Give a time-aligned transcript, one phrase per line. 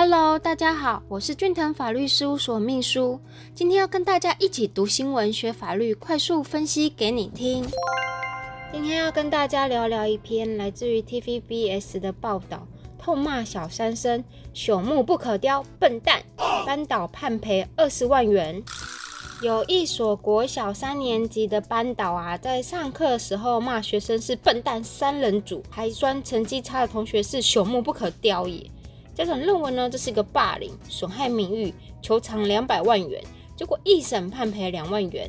[0.00, 3.18] Hello，大家好，我是俊腾法律事务所秘书，
[3.52, 7.66] 今天要跟大家一起读新闻、学法律，快速分析给你听。
[8.70, 12.64] 今天要跟大家聊聊一篇来自于 TVBS 的报道，
[12.96, 14.22] 痛骂小三生
[14.54, 16.22] 朽木不可雕，笨蛋，
[16.64, 18.62] 班导判赔二十万元。
[19.42, 28.64] 有一所国小三年级的班导啊，在上课的时候骂学生是笨蛋三人组，还酸成绩差的同学是朽木不可雕也。
[29.18, 33.20] 家长认为呢，这是一个霸凌，损害名誉，求偿两百万元。
[33.56, 35.28] 结果一审判赔两万元，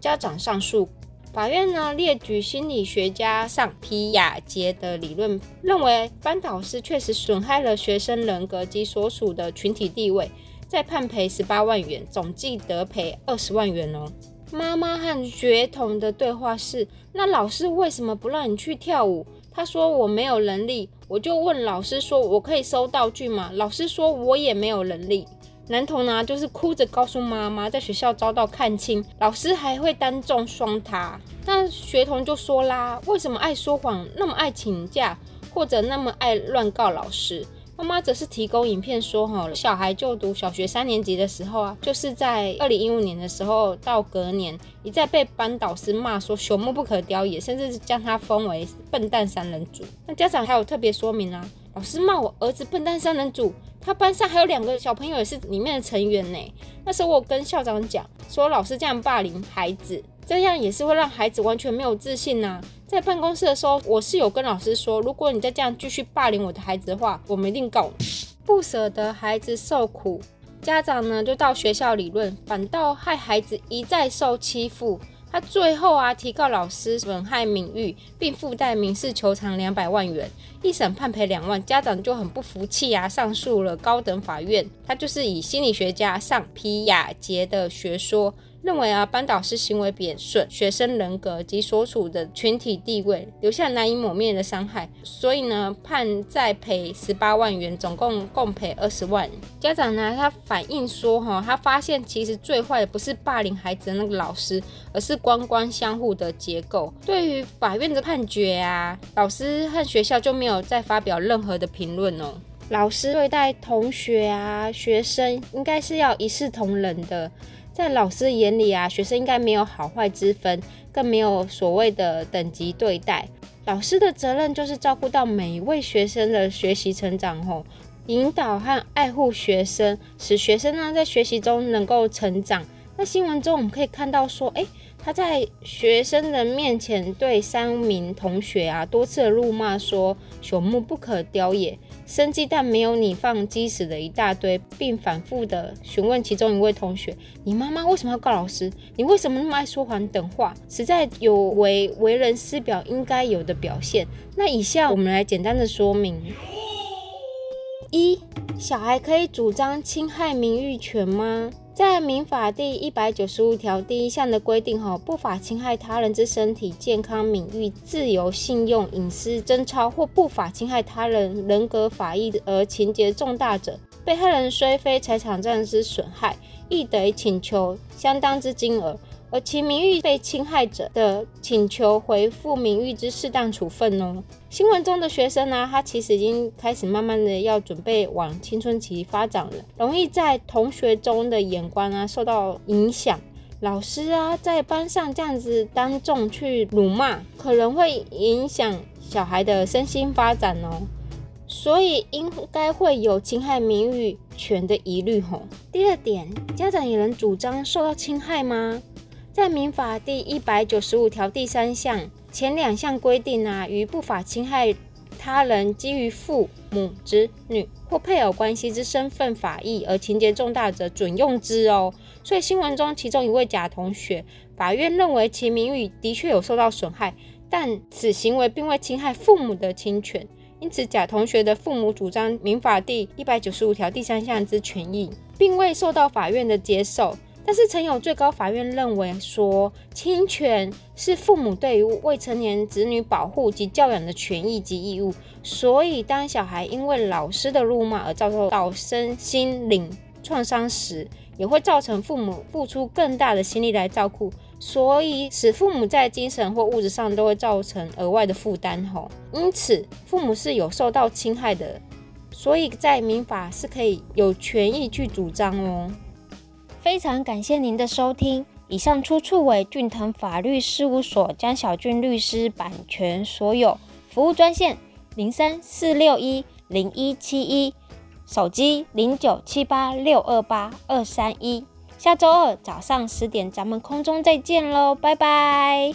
[0.00, 0.88] 家长上诉，
[1.34, 10.30] 法院呢列举心理学家上皮亚杰的理论，认为班导师确实损害了学生人格及所属的群体地位，
[10.66, 14.10] 再判赔十八万元，总计得赔二十万元哦。
[14.50, 19.26] 妈妈和学童的对话是：那老师为什么不让你去跳舞？
[19.56, 23.50] 他说我没有能力，我就问老师说，我可以收道具吗？
[23.54, 25.26] 老师说我也没有能力。
[25.68, 31.18] 男童呢，就是哭着告诉妈妈，在学校遭到看轻，老师还会当众双他。
[31.46, 35.18] 那学童就说啦，为什么爱说谎，那么爱请假，
[35.54, 37.42] 或者那么爱乱告老师？
[37.78, 49.84] 妈妈则是提供影片说，哈，小孩就读小学三年级的时候啊，就是在二零一五年的时候，到隔年一再被班导师骂说朽木不可雕也，甚至是将他封为笨蛋三人组。
[50.06, 56.38] 那家长还有特别说明啊，老师骂我儿子笨蛋三人组，他班上还有两个小朋友也是里面的成员呢。
[56.84, 62.60] 那时候我跟校长讲说，老师这样霸凌孩子，这样也是会让孩子完全没有自信呐。
[62.84, 68.04] 在办公室的时候，我是有跟老师说，如果你再这样继续霸凌我的孩子的话，我们一定告你。
[68.44, 70.20] 不舍得孩子受苦，
[70.60, 74.98] 家长呢就到学校理论，反倒害孩子一再受欺负。
[75.30, 80.30] 他最后啊提告老师损害名誉，并附带民事求偿两百万元，
[80.62, 81.64] 一审判赔两万。
[81.64, 84.68] 家长就很不服气啊，上诉了高等法院。
[84.86, 88.34] 他就是以心理学家尚皮亚杰的学说。
[88.66, 99.30] 认为啊，班导师行为贬损学生人格及所处的群体地位，留下难以抹灭的伤害，所以呢，判再赔十八万元，总共共赔二十万。
[99.60, 104.60] 家长呢，他反映说，哈，他发现其实最坏的不是霸凌孩子的那个老师，
[104.92, 106.92] 而是官官相护的结构。
[107.06, 112.34] 对于法院的判决啊，老师和学校就没有再发表任何的评论哦。
[112.70, 117.30] 老师对待同学啊、学生，应该是要一视同仁的。
[117.76, 123.28] 在老师眼里啊，学生应该没有好坏之分，更没有所谓的等级对待。
[123.66, 127.66] 老师的责任就是照顾到每一位学生的学习成长，吼，
[128.06, 132.64] 引导和爱护学生，使学生呢在学习中能够成长。
[132.96, 134.66] 那新闻中我们可以看到说，诶，
[134.98, 141.78] 他在学生的面前对三名同学啊多次的辱骂，说朽木不可雕也。
[142.06, 148.70] 生鸡蛋没有你放鸡屎的一大堆，并反复的询问其中一位同学：“你妈妈为什么要告老师？
[148.94, 150.54] 你为什么那么爱说谎等话？
[150.68, 154.06] 实在有违为人师表应该有的表现。”
[154.38, 156.14] 那以下我们来简单的说明：
[157.90, 158.18] 一、
[158.58, 161.50] 小孩可以主张侵害名誉权吗？
[161.74, 176.34] 在民法第一百九十五条第一项的规定，哈，不法侵害他人之身体健康、名誉、自由、信用、隐私、贞操，或不法侵害他人人格法益而情节重大者，被害人虽非财产上之损害，
[176.70, 178.98] 亦得请求相当之金额。
[179.36, 184.22] 而其名誉被侵害者的请求回复名誉之适当处分哦。
[184.48, 193.20] 新闻中的学生呢，他其实已经开始慢慢的要准备往青春期发展了，容易在同学中的眼光啊受到影响。
[193.60, 200.80] 老师啊在班上这样子当众去辱骂，可能会影响小孩的身心发展哦。
[201.46, 205.42] 所以应该会有侵害名誉权的疑虑吼。
[205.70, 206.26] 第二点，
[206.56, 208.80] 家长也能主张受到侵害吗？
[209.36, 214.74] 在民法第一百九十五条第三项前两项规定啊，于不法侵害
[215.18, 221.92] 他人基于父母、子女或配偶关系之身份法益而情节重大者，准用之哦。
[222.24, 224.24] 所以新闻中其中一位甲同学，
[224.56, 227.14] 法院认为其名誉的确有受到损害，
[227.50, 230.26] 但此行为并未侵害父母的侵权，
[230.60, 237.14] 因此甲同学的父母主张民法第一百九十五条第三项之权益，并未受到法院的接受。
[237.46, 245.14] 但是，曾有最高法院认为说，侵权是父母对于未成年子女保护及教养的权益及义务，
[245.44, 249.88] 所以当小孩因为老师的辱骂而遭受到身心灵
[250.24, 251.06] 创伤时，
[251.38, 259.08] 也会造成父母付出更大的心力来照顾，所以使父母在精神或物质上都会造成额外的负担吼。
[259.32, 261.80] 因此，父母是有受到侵害的。
[262.32, 265.88] 所以在民法是可以有权益去主张哦。
[266.86, 273.76] 非常感谢您的收听，以上出处为俊腾法律事务所江小俊律师版权所有，
[274.08, 274.78] 服务专线
[275.16, 277.74] 零三四六一零一七一，
[278.24, 281.66] 手机零九七八六二八二三一。
[281.98, 285.92] 下周二早上十点，咱们空中再见喽，拜拜。